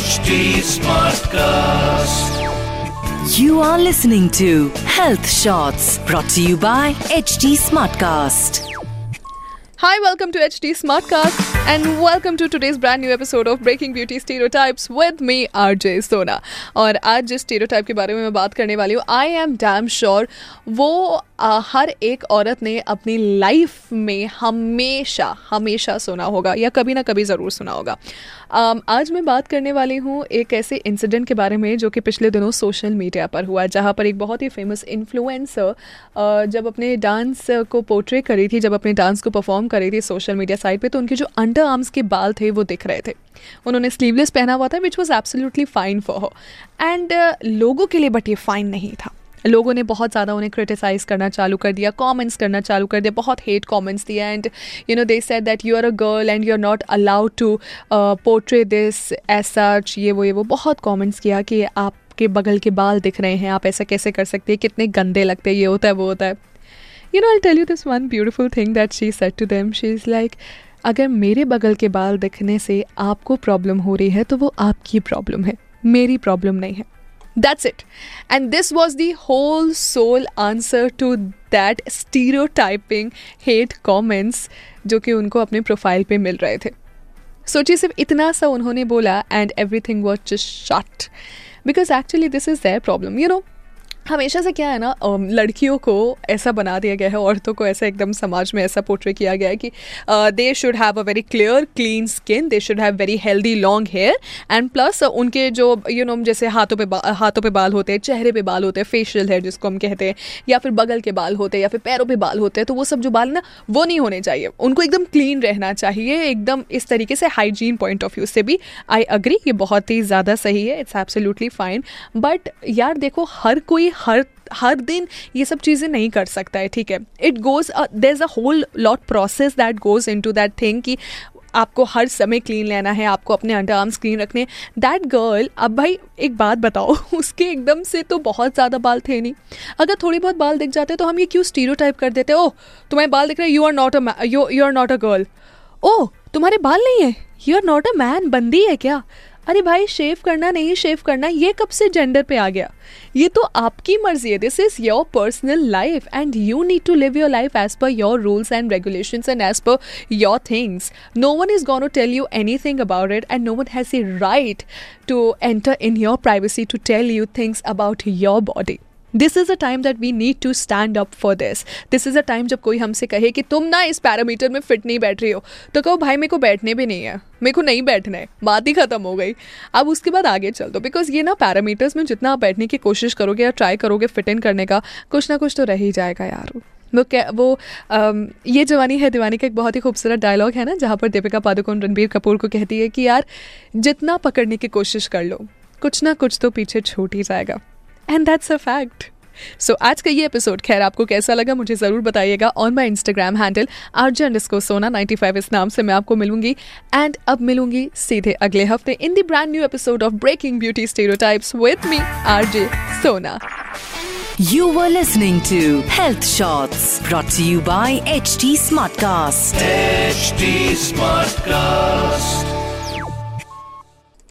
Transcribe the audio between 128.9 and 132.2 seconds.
process that goes into that thing कि आपको हर